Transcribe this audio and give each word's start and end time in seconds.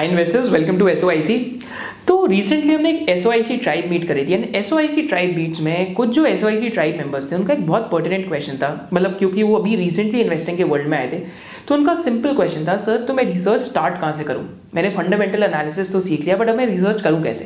Hi 0.00 0.08
investors 0.08 0.48
welcome 0.52 0.78
to 0.78 0.86
S 0.88 1.00
तो 2.08 2.24
recently 2.26 2.72
हमने 2.72 2.90
एक 2.90 3.08
एस 3.08 3.24
ट्राइब 3.62 3.90
मीट 3.90 4.06
करी 4.08 4.24
थी। 4.26 4.32
एंड 4.32 4.54
एस 4.56 4.70
ट्राइब 5.08 5.36
मीट्स 5.36 5.60
में 5.60 5.92
कुछ 5.94 6.08
जो 6.08 6.24
एस 6.26 6.40
ट्राइब 6.74 6.96
मेंबर्स 6.96 7.30
थे, 7.32 7.36
उनका 7.36 7.54
एक 7.54 7.66
बहुत 7.66 7.88
पर्टिनेंट 7.92 8.26
क्वेश्चन 8.28 8.56
था। 8.56 8.88
मतलब 8.92 9.18
क्योंकि 9.18 9.42
वो 9.42 9.56
अभी 9.56 9.74
रिसेंटली 9.76 10.20
इन्वेस्टिंग 10.20 10.56
के 10.56 10.64
वर्ल्ड 10.64 10.86
में 10.88 10.96
आए 10.98 11.10
थे। 11.12 11.18
तो 11.70 11.76
उनका 11.76 11.94
सिंपल 11.96 12.34
क्वेश्चन 12.34 12.66
था, 12.66 12.76
सर 12.76 13.04
तो 13.06 13.14
मैं 13.14 13.24
रिसर्च 13.24 13.62
स्टार्ट 13.62 14.00
कहाँ 14.00 14.12
से 14.12 14.24
करूँ? 14.24 14.48
मैंने 14.74 14.88
फंडामेंटल 14.90 15.42
एनालिसिस 15.42 15.92
तो 15.92 16.00
सीख 16.00 16.20
लिया 16.20 16.36
बट 16.36 16.48
अब 16.48 16.56
मैं 16.56 16.66
रिसर्च 16.66 17.00
करूँ 17.02 17.22
कैसे? 17.22 17.44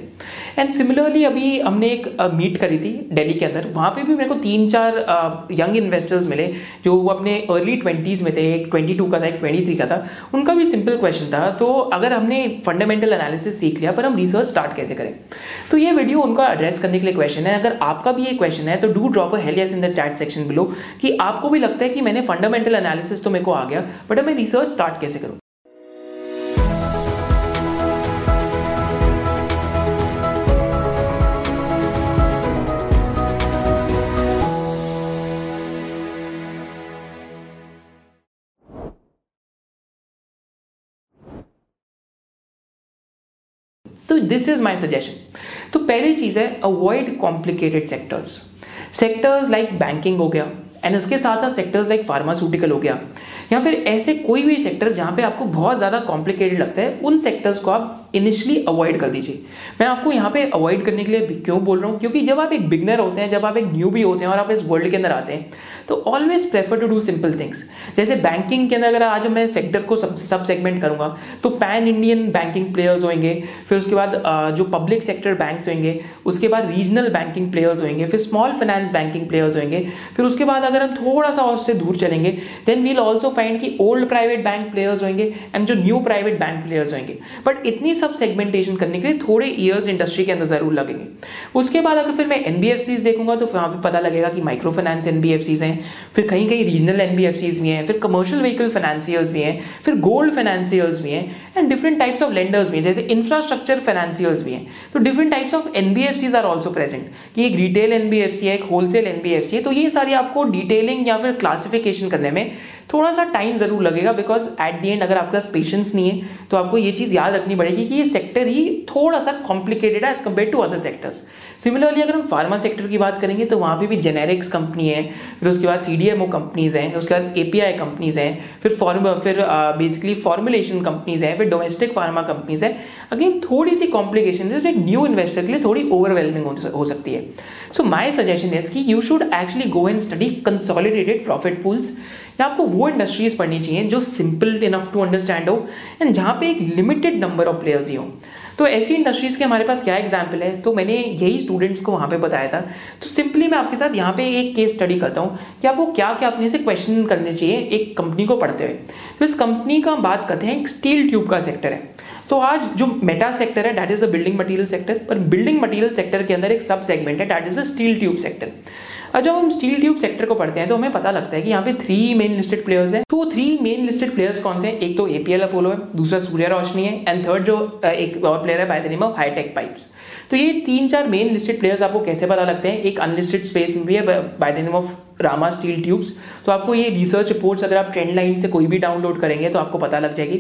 एंड 0.59 0.73
सिमिलरली 0.75 1.25
अभी 1.25 1.59
हमने 1.61 1.89
एक 1.89 2.07
मीट 2.35 2.57
करी 2.59 2.79
थी 2.79 2.93
दिल्ली 3.13 3.35
के 3.35 3.45
अंदर। 3.45 3.67
वहाँ 3.75 3.91
पे 3.91 4.03
भी 4.03 4.15
मेरे 4.15 4.29
को 4.29 4.35
तीन 4.37 4.69
चार 4.71 5.47
यंग 5.53 5.77
इन्वेस्टर्स 5.77 6.27
मिले, 6.29 6.47
जो 6.85 6.95
वो 6.95 7.09
अपने 7.09 7.35
अर्ली 7.51 7.77
ट्वेंटीज़ 7.77 8.25
में 8.25 8.33
थे। 8.37 8.43
एक 8.55 8.67
ट्वेंटी 8.71 8.95
टू 8.95 9.07
का 9.07 9.21
था, 9.21 9.27
एक 9.27 9.39
ट्वेंटी 9.41 9.65
थ्री 9.65 9.75
का 9.75 9.87
था। 9.87 10.07
उनका 10.35 10.55
भी 10.55 10.67
सिंपल 10.71 10.97
क्वेश्चन 10.97 11.27
था 11.33 11.51
तो 11.59 11.67
अगर 11.67 12.13
हमने 12.13 12.47
फंडामेंटल 12.67 13.13
एनालिसिस 13.13 13.59
सीख 13.61 13.81
लिया, 13.81 13.93
पर 13.93 14.07
हम 14.07 14.17
रिसर्च 14.17 14.49
स्टार्ट 14.49 14.77
कैसे 14.77 14.95
करें? 14.95 15.15
तो 15.71 15.77
ये 15.77 15.93
वीडियो 15.93 16.21
उनका 16.21 16.47
एड्रेस 16.49 16.81
करने 16.83 16.99
के 16.99 17.07
लिए 17.07 17.15
क्वेश्चन 17.15 17.47
है। 17.47 17.59
अगर 17.61 17.79
आपका 17.83 18.13
भी 18.13 18.25
ये 18.25 18.33
क्वेश्चन 18.35 18.69
है 18.69 18.77
तो 18.81 18.93
do 18.93 19.09
drop 19.09 19.35
a 19.35 19.39
hell yes 19.41 19.73
in 19.73 19.81
the 19.81 19.93
chat 19.95 20.17
section 20.19 20.49
below 20.49 20.65
कि 21.01 21.17
आपको 21.21 21.49
भी 21.49 21.59
लगता 21.59 21.85
है 21.85 21.91
कि 21.91 22.01
मैंने 22.01 22.23
फंडामेंटल 22.27 22.75
एनालिसिस 22.75 23.25
तो 23.25 23.31
मेरे 23.31 23.45
को 23.45 23.53
आ 23.53 23.65
गया 23.65 23.85
बट 24.11 24.14
अब 24.19 24.25
मैं 24.25 24.35
रिसर्च 24.35 24.69
स्टार्ट 24.69 25.01
कैसे 25.01 25.19
करूँ? 25.19 25.39
तो 44.09 44.19
दिस 44.21 44.49
इज़ 44.49 44.63
माई 44.63 44.77
सजेशन 44.79 45.13
तो 45.73 45.79
पहली 45.87 46.15
चीज़ 46.17 46.39
है 46.39 46.47
avoid 46.65 47.19
complicated 47.21 47.89
sectors 47.89 48.29
sectors 48.99 49.49
like 49.51 49.79
banking 49.79 50.19
हो 50.19 50.29
गया 50.29 50.45
एंड 50.85 50.97
उसके 50.97 51.19
साथ 51.19 51.41
साथ 51.41 51.55
सेक्टर्स 51.57 51.89
लाइक 51.89 52.07
फार्मास्यूटिकल 52.07 52.71
हो 52.71 52.79
गया. 52.79 52.99
या 53.55 53.61
फिर 53.61 53.75
ऐसे 53.89 54.15
कोई 54.15 54.43
भी 54.43 54.57
सेक्टर 54.63 54.93
जहाँ 54.93 55.15
पे 55.17 55.23
आपको 55.23 55.45
बहुत 55.47 55.77
ज़्यादा 55.77 55.99
कॉम्प्लिकेटेड 56.01 56.59
लगता 56.61 56.83
है, 56.83 56.99
उन 57.01 57.19
सेक्टर्स 57.19 57.59
को 57.59 57.71
आप 57.71 58.04
इनिशियली 58.15 58.65
अवॉइड 58.69 58.99
कर 59.01 59.09
दीजिए। 59.09 59.41
मैं 59.81 59.87
आपको 59.87 60.13
यहाँ 60.13 60.31
पे 60.31 60.43
अवॉइड 60.51 60.85
करने 60.85 61.05
के 61.05 61.13
लिए 61.13 61.41
क्यों 61.45 61.59
बोल 61.65 61.81
रहा 61.81 61.91
हूँ? 61.91 61.99
क्योंकि 62.01 62.21
जब 62.23 62.41
आप 62.41 62.53
एक 62.53 62.69
बिगनर 62.69 63.01
होते 63.01 63.21
हैं, 63.21 63.29
जब 63.31 63.45
आप 63.45 63.57
एक 63.57 63.65
न्यू 63.67 63.91
भी 63.91 64.03
होते 64.03 64.25
हैं 64.25 64.31
और 64.33 64.39
आप 64.39 64.51
इस 64.51 64.65
वर्ल्ड 64.67 64.91
के 64.91 64.97
अंदर 64.97 65.13
आते 65.13 65.33
हैं 65.33 65.53
तो 65.89 65.95
always 66.07 66.51
prefer 66.51 66.81
to 66.81 66.87
do 66.87 67.01
simple 67.03 67.39
things 67.41 67.65
जैसे 67.97 68.15
बैंकिंग 68.17 68.69
के 68.69 68.75
अंदर 68.75 68.89
अगर 68.89 69.03
आज 69.03 69.27
मैं 69.29 69.47
सेक्टर 69.49 69.83
को 69.83 69.97
सब 69.97 70.17
सब 70.19 70.45
सेगमेंट 70.45 70.81
करूँगा 70.83 71.09
तो 71.43 71.51
पैन 71.53 71.89
इंडियन 71.89 72.31
बैंकिंग 72.33 72.73
प्लेयर्स 72.75 73.05
होंगे, 73.05 73.33
फिर 73.69 73.79
उसके 73.79 73.95
बाद 73.95 74.23
जो 74.57 74.65
पब्लिक 74.71 75.03
सेक्टर 75.03 75.35
बैंक 75.35 75.69
होंगे, 75.69 76.01
उसके 76.27 76.49
बाद 76.49 76.71
रीजनल 76.71 77.09
बैंकिंग 77.09 77.51
प्लेयर्स 77.53 77.81
होंगे, 77.83 78.07
फिर 78.07 78.21
स्मॉल 78.21 78.53
फाइनेंस 78.53 78.93
बैंकिंग 78.93 79.27
प्लेयर्स 79.29 79.57
होंगे, 79.57 79.81
फिर 80.17 80.27
उसके 80.27 80.45
बाद 80.45 80.63
अगर 80.63 80.83
हम 80.83 80.95
थोड़ा 80.97 81.31
सा 81.31 81.43
और 81.43 81.59
से 81.59 81.75
दूर 81.75 81.97
चलेंगे 81.97 82.31
देन 82.67 82.83
वील 82.85 82.99
ऑल्सो 82.99 83.31
फाइंड 83.31 83.61
कि 83.61 83.77
ओल्ड 83.81 84.09
प्राइवेट 84.09 84.45
बैंक 84.45 84.71
प्लेयर्स 84.73 85.03
होंगे 85.03 85.33
एंड 85.55 85.67
जो 85.67 85.75
न्यू 85.75 85.99
प्राइवेट 86.01 86.39
बैंक 86.39 86.65
प्लेयर्स 86.65 86.93
होंगे। 86.93 87.19
बट 87.47 87.67
इतनी 87.67 87.95
सब 88.05 88.15
सेगमेंटेशन 88.19 88.77
करने 88.77 89.01
के 89.01 89.09
लिए 89.09 89.19
थोड़े 89.19 89.47
ईयर्स 89.49 89.89
इंडस्ट्री 89.89 90.25
के 90.25 90.33
अंदर 90.33 90.47
ज़रूर 90.47 90.73
लगेंगे। 90.73 91.05
उसके 91.55 91.81
बाद 91.81 91.99
अगर 91.99 92.13
फिर 92.13 92.27
मैं 92.27 92.41
एनबीएफसीज 92.47 93.01
देखूँगा 93.03 93.37
तो 93.37 93.47
वहाँ 93.47 93.69
पर 93.69 93.81
पता 93.81 94.01
लगेगा 94.01 94.29
कि 94.29 94.41
माइक्रो 94.43 94.73
फाइनेंस 94.73 95.07
एनबीएफसीज 95.09 95.63
हैं, 95.63 95.85
फिर 96.15 96.29
कहीं 96.29 96.49
कहीं 96.49 96.65
रीजनल 96.65 97.01
एनबीएफसीज 97.01 97.61
भी 97.61 97.69
हैं, 97.69 97.87
फिर 97.87 97.99
कमर्शियल 97.99 98.41
व्हीकल 98.43 98.71
फाइनेंसियर्स 98.71 99.31
भी 99.33 99.43
हैं, 99.43 99.61
फिर 99.85 99.97
गोल्ड 100.01 100.35
फाइनेंसियर्स 100.35 101.01
भी 101.03 101.11
हैं। 101.11 101.44
And 101.57 101.69
different 101.69 101.99
types 101.99 102.23
of 102.23 102.33
lenders 102.33 102.71
भी 102.71 102.77
हैं, 102.77 102.85
जैसे 102.85 103.01
इंफ्रास्ट्रक्चर 103.03 103.81
फाइनेंसियर्स 103.81 104.43
भी 104.45 104.53
हैं। 104.53 104.67
तो 104.93 104.99
different 104.99 105.31
types 105.31 105.55
of 105.55 105.69
NBFCs 105.77 106.35
are 106.35 106.45
also 106.45 106.71
present 106.71 107.11
कि 107.35 107.45
एक 107.47 107.57
रिटेल 107.57 107.93
एनबीएफसी 107.93 108.47
है, 108.47 108.55
एक 108.55 108.65
होलसेल 108.71 109.07
एनबीएफसी 109.07 109.57
है 109.57 109.63
तो 109.63 109.73
ये 109.73 109.91
सारी 109.91 110.13
आपको 110.15 110.45
डिटेलिंग 110.51 111.09
या 111.09 111.19
फिर 111.19 111.33
क्लासिफिकेशन 111.35 112.09
करने 112.09 112.31
में 112.31 112.51
थोड़ा 112.93 113.13
सा 113.13 113.25
टाइम 113.33 113.57
ज़रूर 113.59 113.83
लगेगा 113.83 114.13
बिकॉज़ 114.13 114.49
एट 114.63 114.81
दी 114.81 114.89
एंड 114.89 115.03
अगर 115.03 115.17
आपके 115.17 115.39
पास 115.39 115.51
पेशेंस 115.53 115.95
नहीं 115.95 116.11
है 116.11 116.29
तो 116.51 116.57
आपको 116.57 116.79
ये 116.79 116.93
चीज़ 116.93 117.15
याद 117.15 117.35
रखनी 117.35 117.57
पड़ेगी 117.57 117.87
कि 117.87 117.95
ये 117.95 118.07
सेक्टर 118.09 118.47
ही 118.47 118.65
थोड़ा 118.91 119.23
सा 119.25 119.33
कॉम्प्लिकेटेड 119.47 120.05
है 120.05 120.11
as 120.11 120.21
compare 120.25 120.51
to 120.51 120.59
other 120.59 120.79
sectors 120.79 121.27
similarly 121.65 122.01
अगर 122.03 122.15
हम 122.15 122.27
फार्मा 122.29 122.57
सेक्टर 122.59 122.87
की 122.87 122.99
बात 122.99 123.21
करेंगे 123.21 123.45
तो 123.45 123.59
वहाँ 123.59 123.77
पे 123.81 123.87
भी 123.87 123.97
जेनेरिक्स 123.99 124.51
कंपनी 124.51 124.89
है, 124.89 125.03
फिर 125.41 125.49
उसके 125.49 125.67
बाद 125.67 125.81
C 125.83 125.97
D 125.97 126.09
M 126.09 126.23
O 126.23 126.27
companies 126.29 126.77
हैं, 126.77 126.95
उसके 126.95 127.15
बाद 127.15 127.39
ए 127.39 127.45
पी 127.53 127.61
आई 127.61 127.73
कंपनीज़ 127.75 128.19
हैं, 128.19 128.59
फिर 128.63 128.75
फॉर्म 128.75 129.13
फिर 129.21 129.37
बेसिकली 129.79 130.15
फॉर्मुलेशन 130.25 130.81
कंपनीज़ 130.85 131.25
हैं, 131.25 131.37
फिर 131.39 131.49
डोमेस्टिक 131.51 131.93
फार्मा 131.95 132.23
कंपनीज़ 132.23 132.65
हैं। 132.65 132.77
अगेन 133.13 133.41
थोड़ी 133.41 133.77
सी 133.77 133.87
कॉम्प्लिकेशन 133.89 134.45
है, 134.45 134.61
जो 134.61 134.69
एक 134.69 134.77
न्यू 134.79 135.07
इन्वेस्टर 135.07 135.47
के 135.47 135.53
लिए 135.53 135.63
थोड़ी 135.65 135.89
ओवरवेलमिंग 135.91 136.47
हो 136.75 136.85
सकती 136.85 137.15
है। 137.15 137.25
सो 137.77 137.83
माई 137.85 138.13
सजेशन 138.13 138.55
इज़ 138.59 138.71
कि 138.73 138.85
you 138.89 139.01
should 139.03 139.23
actually 139.23 139.71
go 139.71 139.89
and 139.89 140.01
study 140.01 140.31
consolidated 140.47 141.25
profit 141.25 141.63
pools 141.63 141.97
या 142.41 142.47
आपको 142.47 142.65
वो 142.67 142.89
इंडस्ट्रीज़ 142.89 143.37
पढ़नी 143.39 143.61
चाहिए, 143.61 143.85
जो 143.85 144.01
सिंपल 144.01 144.63
इनफ 144.65 144.93
टू 144.93 145.01
अंडरस्टैंड 145.01 145.49
हो 145.49 145.57
एंड 146.03 146.13
जहाँ 146.13 146.37
पे 146.41 146.51
एक 146.51 146.61
लिमिटेड 146.77 147.21
नंबर 147.21 147.47
ऑफ़ 147.47 147.57
प्लेयर्स 147.57 147.89
ही 147.89 147.97
हो। 147.97 148.09
तो 148.59 148.67
ऐसी 148.67 148.95
इंडस्ट्रीज़ 148.95 149.39
के 149.39 149.45
हमारे 149.45 149.65
पास 149.65 149.83
क्या 149.85 149.97
एग्ज़ाम्पल 149.97 150.43
है? 150.43 150.61
तो 150.61 150.73
मैंने 150.75 150.97
यही 150.97 151.39
स्टूडेंट्स 151.41 151.81
को 151.81 151.93
वहाँ 151.93 152.09
पे 152.09 152.17
बताया 152.19 152.49
था। 152.49 152.61
तो 153.03 153.09
सिंपली 153.09 153.49
मैं 153.49 153.59
आपके 153.59 153.77
साथ 153.77 153.95
यहाँ 153.95 154.13
पे 154.13 154.29
एक 154.41 154.55
केस 154.57 154.75
स्टडी 154.75 154.99
करता 154.99 155.21
हूँ 155.21 155.39
कि 155.63 155.69
आपको 155.69 155.87
क्या 155.93 156.13
क्या 156.15 156.29
अपने 156.29 156.49
से 156.49 156.59
क्वेश्चन 156.59 157.05
करने 157.07 157.35
चाहिए 157.35 157.57
एक 157.57 157.97
कंपनी 157.99 158.27
को 158.27 158.37
पढ़ते 158.37 158.65
हुए। 158.65 158.75
तो 159.19 159.25
इस 159.25 159.35
कंपनी 159.39 159.81
का 159.83 159.93
हम 159.93 160.03
बात 160.03 160.27
करते 160.29 160.47
हैं, 160.47 160.61
एक 160.61 160.69
स्टील 160.69 161.09
ट्यूब 161.09 161.29
का 161.31 161.41
सेक्टर 161.41 161.73
है। 161.73 161.93
तो 162.31 162.39
आज 162.41 162.61
जो 162.77 162.87
मेटा 163.05 163.31
सेक्टर 163.39 163.67
है 163.67 163.75
that 163.75 163.91
is 163.91 164.05
the 164.05 164.09
building 164.11 164.39
material 164.39 164.67
sector 164.67 164.99
पर 165.09 165.19
बिल्डिंग 165.29 165.61
मटेरियल 165.63 165.95
सेक्टर 165.95 166.23
के 166.23 166.35
अंदर 166.35 166.53
एक 166.53 166.63
सब 166.63 166.85
सेगमेंट 166.85 167.21
है 167.21 167.27
that 167.29 167.47
is 167.49 167.61
the 167.61 167.65
steel 167.65 167.99
tube 167.99 168.17
sector 168.19 168.53
और 169.15 169.21
जब 169.23 169.35
हम 169.35 169.51
स्टील 169.51 169.81
ट्यूब 169.81 169.97
सेक्टर 169.99 170.27
को 170.27 170.35
पढ़ते 170.35 170.61
हैं 170.61 170.69
तो 170.69 170.77
हमें 170.77 170.93
पता 170.93 171.11
लगता 171.11 171.37
है 171.37 171.43
कि 171.43 171.51
यहाँ 171.51 171.63
पे 171.65 171.73
थ्री 171.75 172.15
मेन 172.15 172.33
लिस्टेड 172.37 172.65
प्लेयर्स 172.65 172.95
हैं। 172.95 173.03
तो 173.11 173.25
थ्री 173.31 173.47
मेन 173.63 173.85
लिस्टेड 173.87 174.15
प्लेयर्स 174.15 174.41
कौन 174.43 174.61
से 174.61 174.67
हैं? 174.67 174.79
एक 174.79 174.97
तो 174.97 175.07
एपीएल 175.11 175.41
अपोलो 175.43 175.71
है, 175.71 175.79
दूसरा 175.97 176.19
सूर्य 176.21 176.49
रोशनी 176.49 176.85
है 176.85 177.05
एंड 177.09 177.27
थर्ड 177.27 177.45
जो 177.45 177.81
एक 177.87 178.25
और 178.25 178.43
प्लेयर 178.43 178.61
है 178.61 178.69
by 178.69 178.81
the 178.81 178.91
name 178.91 179.03
of 179.03 179.17
Hitech 179.19 179.55
Pipes 179.57 179.89
तो 180.31 180.37
ये 180.37 180.53
तीन 180.67 180.89
चार 180.89 181.09
मेन 181.09 181.33
लिस्टेड 181.33 181.61
प्लेयर्स 181.61 181.83
आपको 181.83 182.05
कैसे 182.05 182.27
पता 182.27 182.45
लगते 182.45 182.69
हैं? 182.69 182.79
एक 182.79 183.01
अनलिस्टेड 183.01 183.45
स्पेस 183.45 183.77
में 183.77 183.85
भी 183.87 183.95
है 183.95 184.21
by 184.39 184.53
the 184.53 184.57
name 184.57 184.75
of 184.75 184.93
Rama 185.21 185.49
Steel 185.51 185.83
Tubes. 185.83 186.09
तो 186.47 186.53
आपको 186.53 186.75
ये 186.75 186.89
रिसर्च 186.91 187.29
रिपोर्ट्स 187.29 187.65
अगर 187.65 187.77
आप 187.77 187.91
ट्रेंड 187.93 188.15
लाइन 188.15 188.39
से 188.41 188.49
कोई 188.49 188.67
भी 188.67 188.79
डाउनलोड 188.79 189.21
करेंगे 189.21 189.49
तो 189.49 189.59
आपको 189.59 189.79
पता 189.79 189.99
लग 189.99 190.17
जाएगी। 190.17 190.39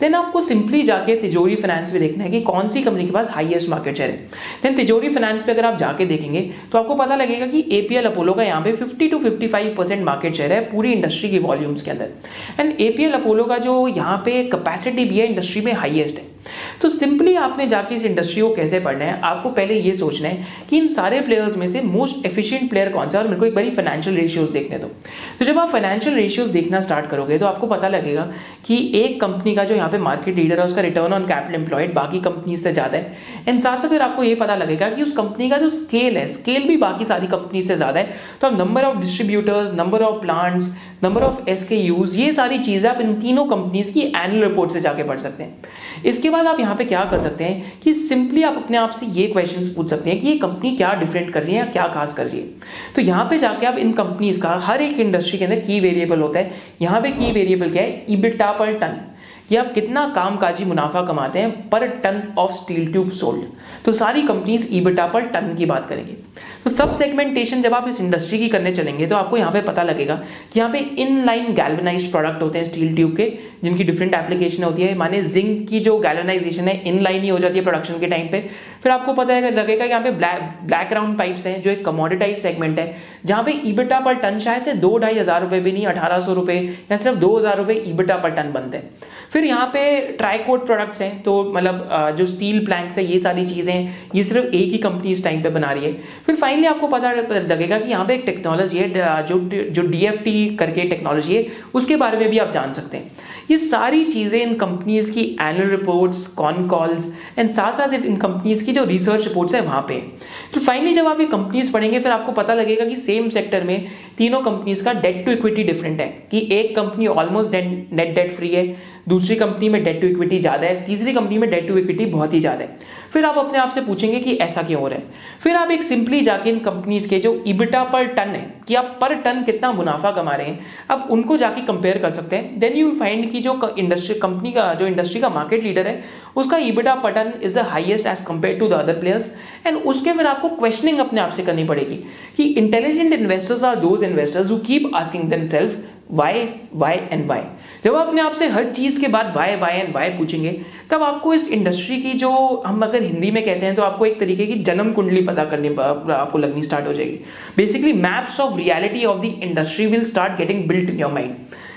देन 0.00 0.14
आपको 0.14 0.40
सिंपली 0.40 0.82
जाके 0.82 1.14
तिजोरी 1.16 1.56
फाइनेंस 1.56 1.92
में 1.92 2.00
देखना 2.02 2.24
है 2.24 2.30
कि 2.30 2.40
कौन 2.40 2.68
सी 2.68 2.82
कंपनी 2.82 3.04
के 3.04 3.10
पास 3.10 3.30
हाईएस्ट 3.30 3.68
मार्केट 3.68 3.96
शेयर 3.96 4.10
है। 4.10 4.16
देन 4.62 4.76
तिजोरी 4.76 5.08
फाइनेंस 5.08 5.44
पे 5.44 5.52
अगर 5.52 5.64
आप 5.64 5.78
जाके 5.78 6.06
देखेंगे 6.06 6.40
तो 6.72 6.78
आपको 6.78 6.94
पता 6.94 7.16
लगेगा 7.16 7.46
कि 7.46 7.64
एपीएल 7.72 8.04
अपोलो 8.04 8.32
का 8.32 8.42
यहाँ 8.42 8.62
पे 8.62 8.72
50 8.74 9.10
टू 9.10 9.18
55 9.20 9.76
परसेंट 9.76 10.04
मार्केट 10.04 10.34
शेयर 10.34 10.52
है 10.52 10.60
पूरी 10.70 10.92
इंडस्ट्री 10.92 11.30
की 11.30 11.38
वॉल्यूम्स 11.38 11.82
के 11.82 11.90
अंदर। 11.90 12.60
एंड 12.60 12.80
एपीएल 12.80 13.12
अपोलो 13.12 13.44
का 13.44 13.58
जो 13.58 13.86
यहाँ 13.88 14.16
पे 14.24 14.42
कैपेसिटी 14.46 15.04
भी 15.04 15.18
है 15.18 15.26
इंडस्ट्री 15.26 15.60
में 15.60 15.72
हाइएस्ट 15.74 16.18
है। 16.18 16.26
तो 16.82 16.88
सिंपली 16.88 17.34
आपने 17.36 17.66
जाके 17.66 17.94
इस 17.94 18.04
इंडस्ट्री 18.04 18.40
को 18.40 18.54
कैसे 18.54 18.80
पढ़ना 18.80 19.04
है, 19.04 19.20
आपको 19.22 19.50
पहले 19.50 19.74
ये 19.76 19.94
सोचना 19.96 20.28
है 20.28 20.46
कि 20.70 20.78
इन 20.78 20.88
सारे 20.90 21.20
प्लेयर्स 21.20 21.56
में 21.56 21.66
से 21.68 21.80
मोस्ट 21.82 22.26
एफिशिएंट 22.26 22.68
प्लेयर 22.70 22.88
कौन 22.88 23.08
सा 23.08 23.18
और 23.18 23.24
मेरे 23.24 23.38
को 23.40 23.46
एक 23.46 23.54
बारी 23.54 23.70
फाइनेंशियल 23.70 24.16
रेशियोज 24.16 24.50
देखने 24.50 24.78
दो। 24.78 24.86
तो 25.38 25.44
जब 25.44 25.58
आप 25.58 25.70
फाइनेंशियल 25.70 26.14
रेशियोज 26.16 26.48
देखना 26.50 26.80
स्टार्ट 26.80 27.10
करोगे 27.10 27.38
तो 27.38 27.46
आपको 27.46 27.66
पता 27.66 27.88
लगेगा 27.88 28.28
कि 28.66 28.76
एक 28.96 29.20
कंपनी 29.20 29.54
का 29.54 29.64
जो 29.64 29.74
यहाँ 29.74 29.88
पे 29.90 29.98
मार्केट 30.00 30.36
लीडर 30.36 30.60
है, 30.60 30.66
उसका 30.66 30.80
रिटर्न 30.82 31.12
ऑन 31.12 31.26
कैपिटल 31.26 31.54
एम्प्लॉयड 31.54 31.94
बाकी 31.94 32.20
कंपनी 32.20 32.56
से 32.56 32.72
ज़्यादा 32.72 32.98
है। 32.98 33.37
एंड 33.48 33.60
साथ 33.60 33.80
साथ 33.80 33.88
फिर 33.88 34.02
आपको 34.02 34.22
ये 34.22 34.34
पता 34.34 34.56
लगेगा 34.56 34.88
कि 34.90 35.02
उस 35.02 35.12
कंपनी 35.16 35.48
का 35.50 35.58
जो 35.58 35.68
स्केल 35.70 36.16
है 36.16 36.28
स्केल 36.32 36.66
भी 36.68 36.76
बाकी 36.76 37.04
सारी 37.04 37.26
कंपनी 37.26 37.62
से 37.62 37.76
ज़्यादा 37.76 38.00
है 38.00 38.16
तो 38.40 38.46
आप 38.46 38.58
number 38.58 38.84
of 38.84 38.96
distributors 38.96 39.72
number 39.74 40.02
of 40.02 40.20
plants 40.22 40.76
number 41.04 41.22
of 41.22 41.48
S 41.50 41.66
K 41.68 41.76
Us 41.76 42.16
ये 42.18 42.32
सारी 42.32 42.58
चीज़ें 42.58 42.88
आप 42.90 43.00
इन 43.00 43.14
तीनों 43.20 43.44
कंपनीज़ 43.46 43.92
की 43.92 44.00
एनुअल 44.00 44.44
रिपोर्ट 44.44 44.72
से 44.72 44.80
जाके 44.80 45.02
पढ़ 45.02 45.18
सकते 45.18 45.42
हैं। 45.42 46.02
इसके 46.06 46.30
बाद 46.30 46.46
आप 46.46 46.60
यहाँ 46.60 46.74
पे 46.76 46.84
क्या 46.84 47.04
कर 47.04 47.20
सकते 47.20 47.44
हैं 47.44 47.80
कि 47.80 47.94
सिंपली 47.94 48.42
आप 48.42 48.56
अपने 48.56 48.76
आप 48.76 48.96
से 49.00 49.06
ये 49.12 49.26
क्वेश्चन 49.26 49.68
पूछ 49.76 49.90
सकते 49.90 50.10
हैं 50.10 50.20
कि 50.20 50.28
ये 50.28 50.36
कंपनी 50.38 50.76
क्या 50.76 50.92
डिफरेंट 51.00 51.32
कर 51.32 51.42
रही 51.42 51.54
है 51.54 51.58
या 51.58 51.66
क्या 51.66 51.86
खास 51.94 52.14
कर 52.14 52.26
रही 52.26 52.40
है। 52.40 52.46
तो 52.96 53.02
यहाँ 53.02 53.24
पे 53.30 53.38
जाके 53.38 53.66
आप 53.66 53.78
इन 53.78 53.92
कंपनीज़ 53.92 54.40
का 54.40 54.54
हर 54.64 54.82
एक 54.82 54.98
इंडस्ट्री 55.00 55.38
के 55.38 55.44
अंदर 55.44 55.60
की 55.60 55.80
वेरिएबल 55.80 56.20
होता 56.20 56.38
है। 56.38 56.60
यहाँ 56.82 57.00
पे 57.00 57.10
की 57.10 57.30
वेरिएबल 57.32 57.70
क्या 57.70 57.82
है? 57.82 58.04
इबिटा 58.08 58.50
पर 58.52 58.72
टन 58.78 59.00
कि 59.48 59.56
आप 59.56 59.72
कितना 59.74 60.08
कामकाजी 60.16 60.64
मुनाफा 60.64 61.02
कमाते 61.06 61.38
हैं 61.38 61.68
per 61.70 61.86
ton 61.98 62.22
of 62.38 62.52
steel 62.54 62.90
tube 62.92 63.10
sold 63.12 63.44
तो 63.84 63.92
सारी 63.94 64.22
कंपनीज़ 64.22 64.66
ईबिटा 64.70 65.06
पर 65.06 65.26
टन 65.26 65.54
की 65.54 65.66
बात 65.66 65.88
करेंगे। 65.88 66.16
तो 66.64 66.70
सब 66.70 66.94
सेगमेंटेशन 66.98 67.62
जब 67.62 67.74
आप 67.74 67.88
इस 67.88 68.00
इंडस्ट्री 68.00 68.38
की 68.38 68.48
करने 68.48 68.74
चलेंगे 68.74 69.06
तो 69.06 69.16
आपको 69.16 69.36
यहाँ 69.36 69.52
पे 69.52 69.60
पता 69.62 69.82
लगेगा 69.82 70.14
कि 70.52 70.58
यहाँ 70.60 70.72
पे 70.72 70.78
इन 70.78 71.24
लाइन 71.26 71.52
गैल्वेनाइज 71.54 72.10
प्रोडक्ट 72.10 72.42
होते 72.42 72.58
हैं 72.58 72.64
स्टील 72.66 72.94
ट्यूब 72.96 73.16
के। 73.16 73.32
जिनकी 73.62 73.84
डिफरेंट 73.84 74.14
एप्लीकेशन 74.14 74.64
होती 74.64 74.82
है, 74.82 74.94
माने 74.96 75.22
जिंक 75.24 75.68
की 75.68 75.80
जो 75.80 75.98
गैलोनाइजेशन 75.98 76.68
है 76.68 76.76
इन 76.84 77.00
लाइन 77.02 77.22
ही 77.22 77.28
हो 77.28 77.38
जाती 77.38 77.58
है 77.58 77.64
प्रोडक्शन 77.64 77.98
के 78.00 78.06
टाइम 78.06 78.28
पे। 78.28 78.40
फिर 78.82 78.92
आपको 78.92 79.12
पता 79.14 79.34
है 79.34 79.50
लगेगा 79.52 79.84
यहाँ 79.84 80.02
पे 80.02 80.10
ब्लैक 80.12 80.42
ब्लैक 80.64 80.92
पाइप्स 81.18 81.46
हैं, 81.46 81.60
जो 81.62 81.70
एक 81.70 81.84
कमोडिटाइज 81.84 82.38
सेगमेंट 82.38 82.78
है, 82.78 82.94
जहाँ 83.26 83.42
पे 83.44 83.52
ईबिटा 83.66 83.98
पर 84.00 84.14
टन 84.16 84.38
शायद 84.40 84.62
से 84.62 84.72
दो 84.74 84.96
ढाई 84.98 85.18
हज़ार 85.18 85.40
रुपए 85.42 85.60
भी 85.60 85.72
नहीं, 85.72 85.86
अठारह 85.86 86.20
सौ 86.20 86.34
रुपए 86.34 86.54
या 86.90 86.96
सिर्फ़ 86.96 87.18
दो 87.18 87.36
हज़ार 87.36 87.56
रुपए 87.58 87.74
ईबिटा 87.86 88.16
पर 88.16 88.30
टन 88.32 88.52
बनते 88.52 88.76
हैं। 88.76 88.90
फिर 89.32 89.44
यहाँ 89.44 89.66
पे 89.72 90.00
ट्राईकोट 90.18 90.64
प्रोडक्ट्स 90.66 91.00
हैं 91.02 91.22
तो 91.22 91.42
मतलब 91.54 92.14
जो 92.18 92.26
स्टील 92.26 92.64
प्लैंक्स 92.66 92.98
है, 92.98 93.04
ये 93.04 93.18
सारी 93.20 93.46
चीज़ें 93.46 93.94
ये 94.14 94.24
सिर्फ़ 94.24 94.46
एक 94.46 94.72
ही 94.72 94.78
कंपनी 94.78 95.12
इस 95.12 95.24
टाइम 95.24 95.42
पे 95.42 95.50
बना 95.50 95.72
रही 95.72 95.84
है। 95.84 95.92
फिर 96.26 96.36
फाइनली 96.36 96.66
आपको 96.66 96.88
पता 96.88 97.12
लगेगा 97.12 97.78
कि 97.78 97.90
यहाँ 97.90 98.06
पे 98.06 98.14
एक 98.14 98.24
टेक्नोलॉजी 98.26 98.78
है 98.78 99.26
जो 99.26 99.38
जो 99.70 99.82
डीएफटी 99.82 100.56
करके 100.58 100.84
टेक्नोलॉजी 100.84 101.34
है, 101.34 101.46
उसके 101.74 101.96
बारे 101.96 102.18
में 102.18 102.28
भी 102.30 102.38
आप 102.38 102.52
जान 102.52 102.72
सकते 102.72 102.96
हैं। 102.96 103.10
ये 103.50 103.56
सारी 103.58 104.04
चीज़ें 104.04 104.40
इन 104.40 104.54
कंपनीज़ 104.54 105.10
की 105.12 105.22
annual 105.40 105.70
reports 105.70 106.26
con 106.34 106.66
calls 106.68 107.12
and 107.38 107.50
साथ 107.50 107.78
साथ 107.78 107.92
इन 107.94 108.16
कंपनीज़ 108.16 108.64
की 108.64 108.72
जो 108.72 108.84
रिसर्च 108.84 109.24
रिपोर्ट्स 109.24 109.54
है 109.54 109.60
वहाँ 109.60 109.84
पे। 109.88 109.98
तो 110.54 110.60
फाइनली 110.60 110.94
जब 110.94 111.06
आप 111.06 111.20
ये 111.20 111.26
कंपनीज़ 111.26 111.72
पढ़ेंगे, 111.72 112.00
फिर 112.00 112.12
आपको 112.12 112.32
पता 112.32 112.54
लगेगा 112.54 112.84
कि 112.84 112.96
सेम 112.96 113.28
सेक्टर 113.30 113.64
में 113.64 113.90
तीनों 114.18 114.40
कंपनीज़ 114.42 114.84
का 114.84 114.92
डेट 114.94 115.24
टू 115.24 115.32
इक्विटी 115.32 115.64
डिफरेंट 115.64 116.00
है, 116.00 116.06
कि 116.30 116.48
एक 116.52 116.74
company 116.76 117.06
almost 117.06 117.52
net 117.52 118.14
debt 118.14 118.36
free 118.36 118.48
है 118.48 118.66
दूसरी 119.08 119.36
कंपनी 119.36 119.68
में 119.68 119.82
डेट 119.84 120.00
टू 120.00 120.06
इक्विटी 120.06 120.38
ज़्यादा 120.40 120.66
है, 120.66 120.84
तीसरी 120.86 121.12
कंपनी 121.12 121.38
में 121.38 121.50
डेट 121.50 121.68
टू 121.68 121.76
इक्विटी 121.78 122.06
बहुत 122.06 122.34
ही 122.34 122.40
ज़्यादा 122.40 122.64
है। 122.64 122.96
फिर 123.12 123.24
आप 123.24 123.38
अपने 123.38 123.58
आप 123.58 123.70
से 123.74 123.80
पूछेंगे 123.80 124.18
कि 124.20 124.34
ऐसा 124.36 124.62
क्यों 124.62 124.80
हो 124.80 124.88
रहा 124.88 124.98
है। 124.98 125.38
फिर 125.42 125.56
आप 125.56 125.70
एक 125.70 125.82
सिंपली 125.82 126.20
जाके 126.22 126.50
इन 126.50 126.58
कंपनीज़ 126.60 127.08
के 127.08 127.18
जो 127.18 127.32
इबिटा 127.46 127.82
पर 127.84 128.06
टन 128.08 128.28
है, 128.28 128.42
कि 128.68 128.74
आप 128.74 128.96
पर 129.00 129.14
टन 129.16 129.42
कितना 129.44 129.72
मुनाफा 129.72 130.10
कमा 130.12 130.32
रहे 130.32 130.46
हैं, 130.46 130.66
अब 130.90 131.06
उनको 131.10 131.36
जाके 131.36 131.60
कंपेयर 131.62 131.98
कर 131.98 132.10
सकते 132.10 132.36
हैं। 132.36 132.58
देन 132.60 132.76
यू 132.76 132.90
फाइंड 133.00 133.30
की 133.32 133.40
जो 133.40 133.74
इंडस्ट्री 133.78 134.18
कंपनी 134.18 134.52
का, 134.52 134.72
जो 134.74 134.86
इंडस्ट्री 134.86 135.20
का 135.20 135.28
मार्केट 135.30 135.62
लीडर 135.62 135.86
है, 135.86 136.02
उसका 136.36 136.56
EBITDA 136.58 136.94
per 136.94 137.12
ton 137.12 137.32
is 137.42 137.54
the 137.54 137.62
highest 137.66 138.06
as 138.06 138.20
compare 138.26 138.58
to 138.58 138.68
the 138.68 138.72
other 138.74 139.00
players 139.00 139.32
and 139.66 139.76
उसके 139.76 140.12
फिर 140.12 140.26
आपको 140.26 140.48
क्वेश्चनिंग 140.50 140.98
अपने 140.98 141.20
आप 141.20 141.30
से 141.30 141.42
करनी 141.42 141.64
पड़ेगी 141.64 141.96
कि 142.36 142.44
intelligent 142.44 143.12
investors 143.12 143.62
are 143.64 143.76
those 143.78 144.04
investors 144.04 144.50
who 144.50 144.56
keep 144.66 144.90
asking 144.94 145.28
them 145.30 145.46
self 145.46 145.84
why 146.10 146.46
why 146.74 146.96
and 147.10 147.26
why 147.26 147.40
जब 147.84 147.94
आप 147.94 148.06
अपने 148.06 148.20
आप 148.20 148.34
से 148.34 148.48
हर 148.48 148.70
चीज़ 148.72 149.00
के 149.00 149.08
बाद 149.08 149.32
वाई 149.36 149.56
वाई 149.56 149.78
एंड 149.78 149.94
वाई 149.94 150.10
पूछेंगे, 150.10 150.50
तब 150.90 151.02
आपको 151.02 151.34
इस 151.34 151.48
इंडस्ट्री 151.50 152.00
की 152.02 152.12
जो 152.18 152.30
हम 152.66 152.82
अगर 152.82 153.02
हिंदी 153.02 153.30
में 153.30 153.44
कहते 153.44 153.66
हैं 153.66 153.74
तो 153.74 153.82
आपको 153.82 154.06
एक 154.06 154.18
तरीके 154.20 154.46
की 154.46 154.54
जन्म 154.64 154.92
कुंडली 154.92 155.22
पता 155.26 155.44
करनी 155.44 155.68
आपको 155.68 156.38
लगनी 156.38 156.62
स्टार्ट 156.62 156.86
हो 156.86 156.92
जाएगी। 156.92 157.20
Basically 157.56 157.92
maps 157.92 158.40
of 158.40 158.56
reality 158.58 159.04
of 159.04 159.20
the 159.20 159.34
industry 159.42 159.86
will 159.86 160.04
start 160.04 160.36
getting 160.38 160.66
built 160.68 160.90
in 160.90 161.00
your 161.00 161.12
mind 161.12 161.34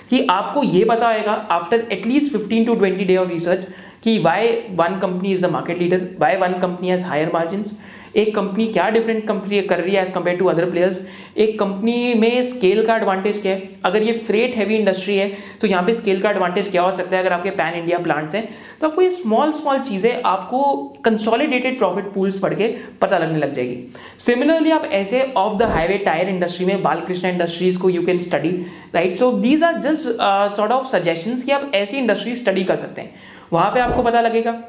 कि 0.09 0.25
आपको 0.29 0.63
ये 0.63 0.83
पता 0.85 1.13
होगा 1.13 1.33
after 1.51 1.87
at least 1.91 2.31
fifteen 2.31 2.65
to 2.65 2.75
twenty 2.75 3.05
day 3.05 3.15
of 3.17 3.29
research 3.29 3.67
कि 4.03 4.17
why 4.19 4.47
one 4.75 4.99
company 5.01 5.31
is 5.33 5.45
the 5.45 5.49
market 5.51 5.79
leader 5.79 6.07
why 6.19 6.37
one 6.37 6.59
company 6.61 6.89
has 6.89 7.03
higher 7.05 7.31
margin 7.33 7.63
एक 8.15 8.33
company 8.35 8.67
क्या 8.67 8.89
different 8.89 9.27
company 9.27 9.61
कर 9.63 9.79
रही 9.79 9.95
है 9.95 10.01
as 10.03 10.11
compare 10.13 10.37
to 10.37 10.45
other 10.45 10.69
players 10.71 10.99
एक 11.37 11.57
कंपनी 11.59 12.13
में 12.13 12.43
scale 12.45 12.85
का 12.85 12.95
advantage 12.95 13.41
क्या 13.41 13.51
है? 13.51 13.69
अगर 13.85 14.03
ये 14.03 14.13
फ्रेट 14.19 14.55
हैवी 14.55 14.75
इंडस्ट्री 14.75 15.15
है 15.17 15.31
तो 15.61 15.67
यहाँ 15.67 15.83
पे 15.83 15.93
स्केल 15.93 16.19
का 16.21 16.29
एडवांटेज 16.29 16.69
क्या 16.71 16.81
हो 16.81 16.91
सकता 16.91 17.15
है 17.15 17.21
अगर 17.23 17.33
आपके 17.33 17.49
पैन 17.51 17.73
इंडिया 17.73 17.99
प्लांट्स 17.99 18.35
हैं? 18.35 18.47
तो 18.81 18.87
आपको 18.87 19.01
ये 19.01 19.09
स्मॉल 19.11 19.51
स्मॉल 19.53 19.79
चीज़ें 19.81 20.21
आपको 20.21 20.73
कंसोलिडेटेड 21.05 21.77
प्रॉफिट 21.77 22.11
पूल्स 22.13 22.39
पढ़ 22.39 22.53
के 22.53 22.67
पता 23.01 23.17
लगने 23.17 23.39
लग 23.39 23.53
जाएगी। 23.53 23.93
सिमिलरली 24.19 24.71
आप 24.71 24.85
ऐसे 24.93 25.21
off 25.37 25.57
the 25.57 25.69
highway 25.71 25.97
tyre 25.99 26.29
industry 26.29 26.65
में, 26.65 26.81
बालकृष्ण 26.83 27.27
इंडस्ट्रीज़ 27.27 27.79
को 27.79 27.89
you 27.89 28.05
can 28.05 28.19
study 28.19 28.49
right 28.95 29.17
so 29.19 29.31
these 29.33 29.63
are 29.63 29.77
just 29.81 30.07
sort 30.55 30.71
of 30.71 30.87
suggestion 30.87 31.37
कि 31.37 31.51
आप 31.51 31.71
ऐसी 31.75 31.97
इंडस्ट्री 31.97 32.35
स्टडी 32.35 32.63
कर 32.63 32.75
सकते 32.77 33.01
हैं। 33.01 33.13
वहाँ 33.53 33.71
पे 33.71 33.79
आपको 33.79 34.03
पता 34.03 34.21
लगेगा। 34.21 34.61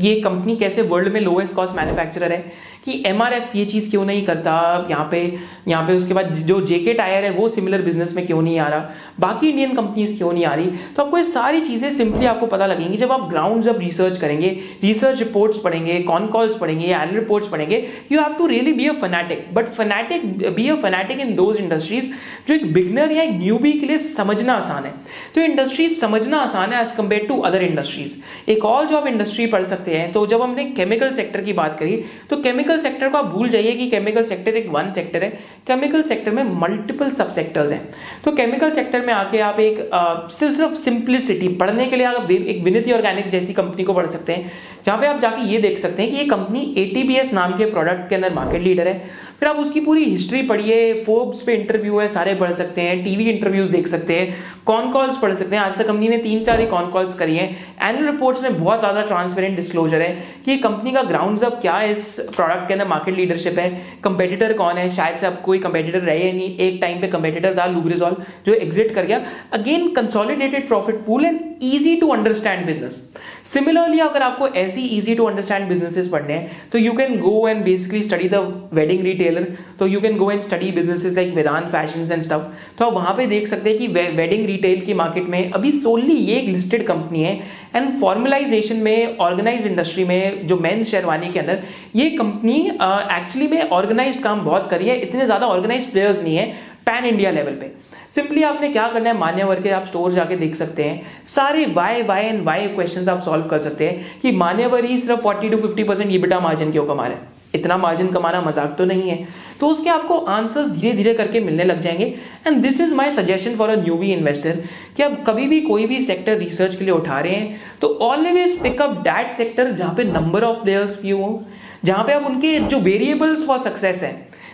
ये 0.00 0.14
कंपनी 0.20 0.56
कैसे 0.56 0.82
वर्ल्ड 0.82 1.12
में 1.12 1.20
लोएस्ट 1.20 1.54
कॉस्ट 1.54 1.76
मैन्युफैक्चरर 1.76 2.32
है? 2.32 2.52
कि 2.84 3.02
एमआरएफ 3.06 3.54
ये 3.56 3.64
चीज़ 3.64 3.90
क्यों 3.90 4.04
नहीं 4.04 4.24
करता? 4.26 4.86
यहाँ 4.90 5.08
पे 5.10 5.20
यहाँ 5.68 5.86
पे 5.86 5.96
उसके 5.96 6.14
बाद 6.14 6.34
जो 6.36 6.60
जेके 6.62 6.92
टायर 6.92 7.24
है, 7.24 7.30
वो 7.30 7.48
सिमिलर 7.48 7.82
बिज़नेस 7.82 8.14
में 8.16 8.26
क्यों 8.26 8.40
नहीं 8.42 8.58
आ 8.58 8.68
रहा? 8.68 8.88
बाकी 9.20 9.48
इंडियन 9.48 9.74
कंपनीज़ 9.74 10.16
क्यों 10.18 10.32
नहीं 10.32 10.44
आ 10.44 10.54
रही? 10.54 10.66
तो 10.96 11.02
आपको 11.02 11.18
ये 11.18 11.24
सारी 11.24 11.60
चीज़ें 11.60 11.90
सिंपली 11.92 12.26
आपको 12.26 12.46
पता 12.46 12.66
लगेंगी। 12.66 12.96
जब 12.96 13.12
आप 13.12 13.28
ग्राउंड 13.30 13.62
जब 13.62 13.78
रिसर्च 13.80 14.18
करेंगे 14.20 14.48
रिसर्च 14.82 15.18
रिपोर्ट्स 15.18 15.58
पढ़ेंगे 15.58 16.00
कॉन 16.02 16.26
कॉल्स 16.28 16.56
पढ़ेंगे 16.58 16.86
एनुअल 16.86 17.14
रिपोर्ट्स 17.14 17.48
पढ़ेंगे 17.48 17.76
you 18.12 18.20
have 18.20 18.34
to 18.38 18.46
really 18.46 18.72
be 18.72 18.88
a 18.88 18.92
fanatic 19.02 19.46
but 19.54 19.68
fanatic 19.72 20.26
be 20.54 20.68
a 20.68 20.74
fanatic 20.82 21.20
in 21.20 21.34
those 21.34 21.56
industries 21.56 22.10
जो 22.48 22.54
एक 22.54 22.72
बिगनर 22.72 23.12
या 23.12 23.22
एक 23.22 23.30
न्यूबी 23.32 23.72
के 23.72 23.86
लिए 23.86 23.98
समझना 23.98 24.54
आसान 24.54 24.84
है। 24.84 24.92
तो 25.34 25.40
इंडस्ट्रीज़ 25.40 25.98
समझना 26.00 26.38
आसान 26.38 26.72
है 26.72 26.80
as 26.80 26.92
compare 26.92 27.26
to 27.26 27.38
other 27.40 27.62
industries 27.62 28.16
एक 28.50 28.64
और 28.64 28.86
जो 28.86 28.96
आप 28.96 29.06
इंडस्ट्री 29.06 29.46
पढ़ 29.46 29.64
सकते 29.64 29.96
हैं। 29.96 30.12
तो 30.12 30.26
जब 30.26 30.42
हमने 30.42 30.64
केमिकल 30.72 31.12
सेक्टर 31.12 31.40
की 31.40 31.52
बात 31.52 31.78
करी 31.78 32.04
तो 32.30 32.36
केमिकल 32.38 32.71
केमिकल 32.72 32.82
सेक्टर 32.82 33.08
को 33.08 33.18
आप 33.18 33.24
भूल 33.26 33.48
जाइए 33.48 33.72
कि 33.72 33.86
केमिकल 33.90 34.24
सेक्टर 34.26 34.56
एक 34.56 34.68
वन 34.70 34.92
सेक्टर 34.92 35.22
है। 35.22 35.28
केमिकल 35.66 36.02
सेक्टर 36.02 36.30
में 36.32 36.42
मल्टीपल 36.60 37.10
सब 37.12 37.32
सेक्टर्स 37.32 37.70
हैं। 37.70 37.82
तो 38.24 38.32
केमिकल 38.32 38.70
सेक्टर 38.70 39.04
में 39.06 39.12
आके 39.14 39.38
आप 39.40 39.60
एक 39.60 39.90
सिर्फ़ 40.32 40.56
सिर्फ़ 40.56 40.74
सिंप्लिसिटी 40.74 41.48
पढ़ने 41.56 41.86
के 41.86 41.96
लिए 41.96 42.06
आप 42.06 42.30
एक 42.30 42.62
विनिति 42.64 42.92
ऑर्गेनिक 42.92 43.28
जैसी 43.30 43.52
कंपनी 43.52 43.84
को 43.84 43.94
पढ़ 43.94 44.06
सकते 44.08 44.32
हैं, 44.32 44.50
जहाँ 44.86 44.98
पे 45.00 45.06
आप 45.06 45.20
जाके 45.20 45.42
ये 45.44 45.58
देख 45.60 45.78
सकते 45.80 46.02
हैं 46.02 46.10
कि 46.10 46.16
ये 46.18 46.24
कंपनी 46.26 46.62
एटीबीएस 46.78 47.32
नाम 47.34 47.56
के 47.58 47.70
प्रोडक्ट 47.70 48.08
के 48.08 48.14
अंदर 48.14 48.32
मार्केट 48.34 48.62
लीडर 48.62 48.88
है। 48.88 49.30
फिर 49.40 49.48
आप 49.48 49.56
उसकी 49.56 49.80
पूरी 49.80 50.04
हिस्ट्री 50.04 50.42
पढ़िए 50.42 50.92
फोर्ब्स 51.04 51.40
पे 51.42 51.54
इंटरव्यू 51.54 51.98
है, 51.98 52.08
सारे 52.08 52.34
पढ़ 52.34 52.52
सकते 52.54 52.80
हैं 52.80 53.02
टीवी 53.04 53.24
इंटरव्यूज़ 53.30 53.70
देख 53.72 53.86
सकते 53.88 54.18
हैं 54.18 54.34
कॉन 54.66 54.90
कॉल्स 54.92 55.16
पढ़ 55.18 55.34
सकते 55.34 55.56
हैं। 55.56 55.62
आज 55.62 55.76
तक 55.78 55.86
कंपनी 55.86 56.08
ने 56.08 56.18
तीन 56.18 56.44
चार 56.44 56.60
ही 56.60 56.66
कॉन 56.66 56.90
कॉल्स 56.90 57.14
करी 57.18 57.36
हैं। 57.36 57.48
एनुअल 57.82 58.06
रिपोर्ट्स 58.06 58.42
में 58.42 58.60
बहुत 58.60 58.78
ज़्यादा 58.78 59.02
ट्रांसपेरेंट 59.02 59.56
डिस्क्लोजर 59.56 60.02
है 60.02 60.10
कि 60.44 60.56
कंपनी 60.58 60.92
का 60.92 61.02
ग्राउंड 61.04 61.42
अप 61.42 61.58
क्या 61.60 61.74
है, 61.74 61.90
इस 61.92 62.30
प्रोडक्ट 62.36 62.61
के 62.68 62.74
अंदर 62.74 62.88
मार्केट 62.88 63.16
लीडरशिप 63.16 63.58
है 63.58 63.70
कंपेटिटर 64.04 64.52
कौन 64.52 64.76
है, 64.76 64.88
शायद 64.90 65.16
से 65.16 65.26
अब 65.26 65.40
कोई 65.44 65.58
कंपेटिटर 65.58 66.00
रहे 66.00 66.32
नहीं, 66.32 66.56
एक 66.58 66.80
टाइम 66.80 67.00
पे 67.00 67.08
कंपेटिटर 67.08 67.56
था 67.58 67.66
लुब्रिजॉल 67.68 68.16
जो 68.46 68.54
एग्जिट 68.54 68.94
कर 68.94 69.06
गया। 69.06 69.20
Again 69.52 69.88
consolidated 69.94 70.68
profit 70.68 71.04
pool 71.06 71.24
and 71.24 71.40
easy 71.64 71.94
to 71.96 72.08
understand 72.08 72.66
business 72.66 73.08
similarly 73.52 73.98
अगर 74.00 74.22
आपको 74.22 74.48
ऐसी 74.48 74.82
इजी 74.96 75.14
टू 75.14 75.24
अंडरस्टैंड 75.24 75.68
बिजनेसेस 75.68 76.08
पढ़ने 76.08 76.32
हैं 76.32 76.68
तो 76.72 76.78
you 76.78 76.92
can 76.92 77.18
go 77.20 77.48
and 77.48 77.62
basically 77.64 78.02
study 78.02 78.28
the 78.28 78.68
wedding 78.72 79.02
retailer 79.04 79.46
तो 79.78 79.86
you 79.86 80.00
can 80.00 80.16
go 80.18 80.30
and 80.30 80.42
study 80.42 80.70
businesses 80.72 81.14
like 81.16 81.34
Vedant 81.34 81.66
Fashion 81.72 82.12
and 82.12 82.22
stuff 82.22 82.76
तो 82.78 82.86
आप 82.86 82.92
वहाँ 82.92 83.14
पे 83.16 83.26
देख 83.26 83.48
सकते 83.48 83.70
हैं 83.70 83.78
कि 83.78 83.86
वेडिंग 84.16 84.46
रिटेल 84.46 84.80
की 84.80 84.94
मार्केट 84.94 85.28
में 85.28 85.50
अभी 85.50 85.72
सोनली 85.72 86.14
ये 86.14 86.38
एक 86.38 86.48
लिस्टेड 86.48 86.86
कंपनी 86.86 87.22
है 87.22 87.34
एंड 87.74 87.90
फॉर्मलाइजेशन 88.00 88.76
में 88.76 89.16
ऑर्गेनाइज 89.18 89.66
इंडस्ट्री 89.66 90.04
में, 90.04 90.46
जो 90.46 90.56
मेन 90.58 90.82
शेरवानी 90.84 91.32
के 91.32 91.38
अंदर, 91.38 91.62
ये 91.96 92.08
कंपनी 92.10 92.58
एक्चुअली 92.60 93.48
में 93.48 93.68
ऑर्गेनाइज 93.68 94.18
काम 94.22 94.44
बहुत 94.44 94.68
करी 94.70 94.88
है, 94.88 94.98
इतने 94.98 95.24
ज़्यादा 95.26 95.46
ऑर्गेनाइज 95.46 95.90
प्लेयर्स 95.92 96.22
नहीं 96.22 96.36
है 96.36 96.46
पैन 96.86 97.04
इंडिया 97.04 97.30
लेवल 97.30 97.54
पे। 97.54 97.70
सिंपली 98.14 98.42
आपने 98.42 98.68
क्या 98.68 98.86
करना 98.88 99.10
है? 99.10 99.16
मान्यवर 99.18 99.60
के 99.60 99.70
आप 99.70 99.86
स्टोर 99.86 100.12
जाके 100.12 100.36
देख 100.36 100.56
सकते 100.56 100.84
हैं। 100.84 101.26
सारे 101.26 101.64
why 101.66 102.02
why 102.02 102.22
and 102.22 102.42
why 102.44 102.66
questions 102.68 103.08
आप 103.08 103.22
सॉल्व 103.22 103.44
कर 103.44 103.58
सकते 103.60 103.88
हैं 103.88 104.20
कि 104.22 104.32
मान्यवर 104.32 104.84
ही 104.84 105.00
सिर्फ़ 105.00 105.20
40 105.20 105.50
टू 105.50 105.58
50 105.58 105.84
परसेंट 105.84 106.10
ईबिटा 106.12 106.40
मार्जिन 106.40 106.72
क्यों 106.72 106.84
कमा 106.86 107.06
रहे 107.06 107.16
हैं? 107.16 107.28
इतना 107.54 107.76
मार्जिन 107.76 108.06
कमाना 108.08 108.40
मज़ाक 108.40 108.74
तो 108.78 108.84
नहीं 108.84 109.08
है। 109.10 109.26
तो 109.60 109.68
उसके 109.68 109.90
आपको 109.90 110.16
आंसर्स 110.18 110.70
धीरे 110.70 110.92
धीरे 110.92 111.12
करके 111.14 111.40
मिलने 111.40 111.64
लग 111.64 111.80
जाएँगे। 111.80 112.04
And 112.46 112.60
this 112.62 112.80
is 112.80 112.94
my 112.94 113.10
suggestion 113.12 113.56
for 113.56 113.70
a 113.70 113.74
newbie 113.76 114.12
investor 114.12 114.62
कि 114.96 115.02
आप 115.02 115.22
कभी 115.26 115.46
भी 115.46 115.60
कोई 115.60 115.86
भी 115.86 116.04
सेक्टर 116.04 116.36
रिसर्च 116.38 116.74
के 116.74 116.84
लिए 116.84 116.94
उठा 116.94 117.20
रहे 117.20 117.34
हैं 117.34 117.60
तो 117.80 117.88
ऑलवेज 118.02 118.58
पिकअप 118.62 118.96
डैट 119.04 119.30
सेक्टर 119.30 119.72
जहाँ 119.72 119.94
पे 119.94 120.04
नंबर 120.04 120.44
ऑफ़ 120.44 120.62
प्लेयर्स 120.62 121.00
फ्यू 121.00 121.16
हो, 121.16 121.42
जहाँ 121.84 122.04
पे 122.04 122.12
आप 122.12 122.26
उनके 122.26 122.58
जो 122.60 122.78
वेरिएबल्स 122.80 123.46
फॉर 123.46 123.60
सक्सेस 123.60 124.02
है 124.02 124.12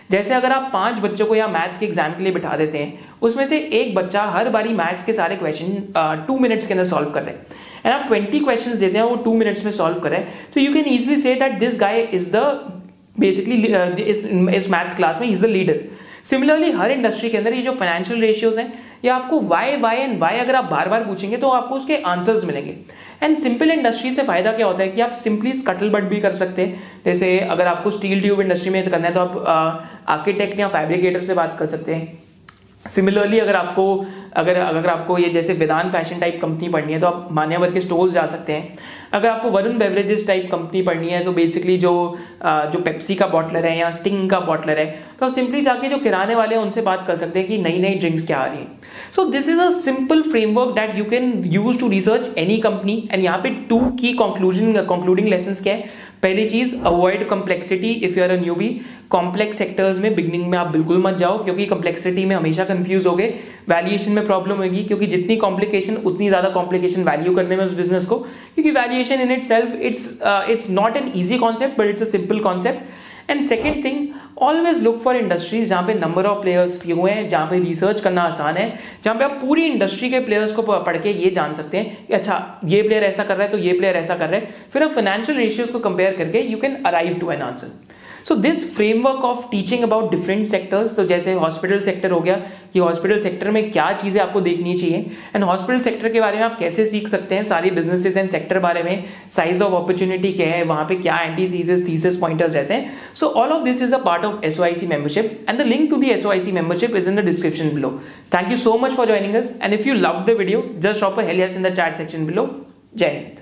जैसे 0.09 0.33
अगर 0.33 0.51
आप 0.51 0.69
पाँच 0.73 0.99
बच्चों 0.99 1.25
को 1.25 1.35
या 1.35 1.47
मैथ्स 1.47 1.77
के 1.79 1.85
एग्ज़ाम 1.85 2.13
के 2.13 2.23
लिए 2.23 2.33
बिठा 2.33 2.55
देते 2.57 2.77
हैं, 2.77 2.99
उसमें 3.21 3.45
से 3.45 3.57
एक 3.59 3.93
बच्चा 3.95 4.23
हर 4.31 4.49
बारी 4.49 4.73
मैथ्स 4.73 5.03
के 5.05 5.13
सारे 5.13 5.35
क्वेश्चन 5.35 6.23
टू 6.27 6.37
मिनट्स 6.39 6.67
के 6.67 6.73
अंदर 6.73 6.85
सॉल्व 6.85 7.09
कर 7.09 7.23
रहे 7.23 7.35
हैं। 7.35 7.45
एंड 7.85 7.93
आप 7.93 8.07
ट्वेंटी 8.07 8.39
क्वेश्चन 8.39 8.77
देते 8.77 8.97
हैं, 8.97 9.05
वो 9.05 9.15
टू 9.15 9.33
मिनट्स 9.33 9.65
में 9.65 9.71
सॉल्व 9.71 9.99
करें 9.99 10.23
तो 10.53 10.61
you 10.61 10.73
can 10.73 10.85
easily 10.87 11.21
say 11.21 11.35
that 11.35 11.59
this 11.59 11.79
guy 11.79 12.01
is 12.03 12.29
the 12.35 12.43
basically 13.19 13.55
इस 14.57 14.69
मैथ्स 14.69 14.95
क्लास 14.95 15.21
में 15.21 15.27
इज़ 15.27 15.41
द 15.41 15.45
लीडर 15.47 15.79
सिमिलरली 16.25 16.71
हर 16.71 16.91
इंडस्ट्री 16.91 17.29
के 17.29 17.37
अंदर 17.37 17.53
ये 17.53 17.61
जो 17.61 17.71
फाइनेंशियल 17.73 18.21
रेशियोज 18.21 18.57
हैं 18.59 18.71
ये 19.03 19.11
आपको 19.11 19.39
वाई 19.41 19.75
वाई 19.77 19.97
एंड 19.97 20.17
वाई 20.19 20.37
अगर 20.37 20.55
आप 20.55 20.65
बार 20.65 20.89
बार 20.89 21.03
पूछेंगे 21.03 21.37
तो 21.37 21.49
आपको 21.49 21.75
उसके 21.75 21.97
आंसर्स 22.05 22.43
मिलेंगे। 22.45 22.75
एंड 23.23 23.37
सिंपल 23.37 23.71
इंडस्ट्री 23.71 24.13
से 24.15 24.23
फ़ायदा 24.23 24.51
क्या 24.51 24.67
होता 24.67 24.83
है 24.83 24.89
कि 24.89 25.01
आप 25.01 25.13
सिंपली 25.15 25.53
स्कटल 25.53 25.89
बट 25.89 26.03
भी 26.03 26.19
कर 26.21 26.33
सकते 26.35 26.65
हैं। 26.65 27.01
जैसे 27.05 27.37
अगर 27.39 27.67
आपको 27.67 27.91
स्टील 27.91 28.21
ट्यूब 28.21 28.41
इंडस्ट्री 28.41 28.69
में 28.69 28.89
करना 28.89 29.07
है 29.07 29.13
तो 29.13 29.19
आप 29.19 30.05
आर्किटेक्ट 30.09 30.59
या 30.59 30.67
फैब्रिकेटर 30.69 31.21
से 31.21 31.33
बात 31.33 31.55
कर 31.59 31.67
सकते 31.67 31.95
हैं। 31.95 32.17
सिमिलरली 32.85 33.39
अगर 33.39 33.55
आपको 33.55 34.05
अगर 34.33 34.55
अगर 34.55 34.89
आपको 34.89 35.17
ये 35.17 35.29
जैसे 35.29 35.53
वेदांत 35.55 35.91
फ़ैशन 35.91 36.19
टाइप 36.19 36.39
कंपनी 36.41 36.69
पढ़नी 36.69 36.93
है 36.93 36.99
तो 36.99 37.07
आप 37.07 37.27
मान्यवर 37.31 37.71
के 37.71 37.81
स्टोर्स 37.81 38.11
जा 38.13 38.25
सकते 38.27 38.53
हैं। 38.53 38.77
अगर 39.13 39.29
आपको 39.29 39.49
वरुण 39.49 39.77
बेवरेजेस 39.77 40.25
टाइप 40.27 40.49
कंपनी 40.51 40.81
पढ़नी 40.81 41.09
है 41.09 41.23
तो 41.23 41.31
बेसिकली 41.33 41.77
जो 41.77 41.93
जो 42.43 42.79
पेप्सी 42.79 43.15
का 43.15 43.27
बॉटलर 43.27 43.65
है 43.65 43.77
या 43.77 43.89
स्टिंग 43.91 44.29
का 44.29 44.39
बॉटलर 44.41 44.79
है 44.79 44.85
तो 45.19 45.25
आप 45.25 45.31
सिंपली 45.33 45.61
जाके 45.61 45.87
जो 45.89 45.97
किराने 45.99 46.35
वाले 46.35 46.55
हैं, 46.55 46.61
उनसे 46.61 46.81
बात 46.81 47.05
कर 47.07 47.15
सकते 47.15 47.39
हैं 47.39 47.47
कि 47.47 47.57
नई 47.59 47.79
नई 47.79 47.95
ड्रिंक्स 47.95 48.27
क्या 48.27 48.37
आ 48.37 48.45
रही 48.45 48.59
हैं। 48.59 48.79
So 49.15 49.25
this 49.25 49.49
is 49.49 49.59
a 49.59 49.69
simple 49.79 50.21
framework 50.21 50.69
that 50.75 50.97
you 50.97 51.05
can 51.05 51.33
use 51.47 51.79
to 51.79 51.89
research 51.89 52.29
any 52.37 52.57
company 52.59 52.97
and 53.11 53.23
यहाँ 53.23 53.39
पे 53.43 53.49
टू 53.69 53.79
की 53.99 54.13
कंक्लूजन 54.15 54.73
कंक्लूडिंग 54.75 55.27
लेसन 55.27 55.53
क्या 55.55 55.73
है। 55.73 55.89
पहली 56.23 56.47
चीज़ 56.49 56.75
avoid 56.85 57.27
complexity 57.27 57.91
if 58.05 58.17
you 58.17 58.23
are 58.23 58.31
a 58.31 58.39
newbie 58.39 58.69
complex 59.09 59.57
sectors 59.57 59.97
में 59.97 60.15
बिगनिंग 60.15 60.45
में 60.49 60.57
आप 60.57 60.67
बिल्कुल 60.67 60.97
मत 61.03 61.17
जाओ, 61.17 61.43
क्योंकि 61.43 61.65
कॉम्प्लेक्सिटी 61.65 62.25
में 62.25 62.35
हमेशा 62.35 62.63
कंफ्यूज 62.65 63.05
हो 63.07 63.15
गए 63.15 63.33
वैल्यूएशन 63.69 64.11
में 64.11 64.25
प्रॉब्लम 64.25 64.57
होगी, 64.57 64.83
क्योंकि 64.83 65.07
जितनी 65.07 65.35
कॉम्प्लिकेशन 65.37 65.95
उतनी 65.95 66.27
ज़्यादा 66.27 66.49
कॉम्प्लिकेशन 66.49 67.03
वैल्यू 67.03 67.35
करने 67.35 67.55
में 67.55 67.65
उस 67.65 67.73
बिज़नेस 67.73 68.05
को। 68.05 68.17
क्योंकि 68.55 68.71
valuation 68.71 69.21
in 69.21 69.31
it 69.31 69.43
self 69.43 69.81
it's 69.81 70.07
it's 70.23 70.69
not 70.71 70.97
an 70.97 71.11
easy 71.15 71.37
concept 71.37 71.79
but 71.79 71.89
it's 71.89 72.01
a 72.01 72.11
simple 72.11 72.39
concept 72.41 73.31
and 73.31 73.45
second 73.47 73.83
thing 73.85 74.07
always 74.41 74.81
look 74.83 75.01
for 75.03 75.15
industries 75.15 75.69
जहाँ 75.69 75.83
पे 75.87 75.93
नंबर 75.93 76.25
ऑफ़ 76.25 76.41
प्लेयर्स 76.41 76.79
फ्यू 76.81 77.05
हैं, 77.05 77.27
जहाँ 77.29 77.47
पे 77.47 77.59
रिसर्च 77.59 78.01
करना 78.01 78.21
आसान 78.23 78.57
है, 78.57 78.67
जहाँ 79.05 79.17
पे 79.17 79.23
आप 79.23 79.31
पूरी 79.41 79.65
इंडस्ट्री 79.65 80.09
के 80.09 80.19
प्लेयर्स 80.19 80.51
को 80.51 80.61
पढ़ 80.61 80.97
के 80.97 81.11
ये 81.13 81.29
जान 81.31 81.53
सकते 81.55 81.77
हैं 81.77 82.05
कि 82.07 82.13
अच्छा 82.13 82.61
ये 82.65 82.81
प्लेयर 82.81 83.03
ऐसा 83.03 83.23
कर 83.23 83.37
रहा 83.37 83.45
है 83.45 83.51
तो 83.51 83.57
ये 83.57 83.73
प्लेयर 83.73 83.95
ऐसा 83.95 84.15
कर 84.15 84.29
रहा 84.29 84.39
है। 84.39 84.55
फिर 84.73 84.83
आप 84.83 84.91
फाइनेंशियल 84.91 85.37
रेशियोज 85.37 85.69
को 85.69 85.79
कंपेयर 85.79 86.15
करके 86.15 86.41
you 86.41 86.57
can 86.57 86.83
arrive 86.85 87.17
to 87.21 87.31
an 87.31 87.41
answer 87.41 87.88
so 88.29 88.35
this 88.35 88.63
framework 88.75 89.23
of 89.25 89.45
teaching 89.51 89.83
about 89.83 90.11
different 90.11 90.45
sectors 90.47 90.95
तो 90.95 91.05
जैसे 91.07 91.33
हॉस्पिटल 91.33 91.79
सेक्टर 91.81 92.11
हो 92.11 92.19
गया 92.19 92.35
कि 92.73 92.79
हॉस्पिटल 92.79 93.19
सेक्टर 93.21 93.49
में 93.51 93.71
क्या 93.71 93.91
चीज़ें 93.93 94.21
आपको 94.21 94.41
देखनी 94.41 94.77
चाहिए? 94.77 94.97
एंड 95.35 95.43
हॉस्पिटल 95.43 95.79
सेक्टर 95.81 96.11
के 96.13 96.19
बारे 96.21 96.37
में 96.37 96.43
आप 96.45 96.59
कैसे 96.59 96.85
सीख 96.85 97.07
सकते 97.09 97.35
हैं 97.35 97.43
सारी 97.45 97.71
बिजनेसेस 97.71 98.17
एंड 98.17 98.29
सेक्टर 98.29 98.59
बारे 98.59 98.83
में? 98.83 99.03
साइज़ 99.35 99.63
ऑफ़ 99.63 99.73
अपॉर्चुनिटी 99.73 100.33
क्या 100.33 100.47
है? 100.47 100.63
वहाँ 100.63 100.85
पे 100.89 100.95
क्या 100.95 101.17
एंटी 101.19 101.49
थीसिस 101.53 101.87
थीसिस 101.87 102.19
पॉइंटर्स 102.19 102.55
रहते 102.55 102.73
हैं? 102.73 102.91
So 103.15 103.27
all 103.27 103.53
of 103.53 103.63
this 103.63 103.81
is 103.81 103.95
a 103.95 104.03
part 104.05 104.25
of 104.25 104.45
S 104.45 104.59
membership 104.83 105.45
and 105.49 105.61
the 105.61 105.67
link 105.67 105.89
to 105.89 105.95
the 105.95 106.09
S 106.09 106.25
membership 106.53 106.95
is 106.95 107.09
in 107.09 107.15
the 107.15 107.25
description 107.25 107.75
below 107.75 107.91
thank 108.35 108.51
you 108.51 108.57
so 108.59 108.77
much 108.83 108.95
for 108.95 109.07
joining 109.07 109.35
us 109.35 109.57
and 109.63 109.73
if 109.73 109.87
you 109.87 109.95
love 109.95 110.23
the 110.27 110.37
video 110.39 110.63
just 110.77 110.99
drop 110.99 111.19
a 111.19 111.29
in 111.31 111.63
the 111.63 111.75
chat 111.75 111.97
section 111.97 112.25
below 112.25 112.49
जय 112.95 113.07
हिंद 113.07 113.38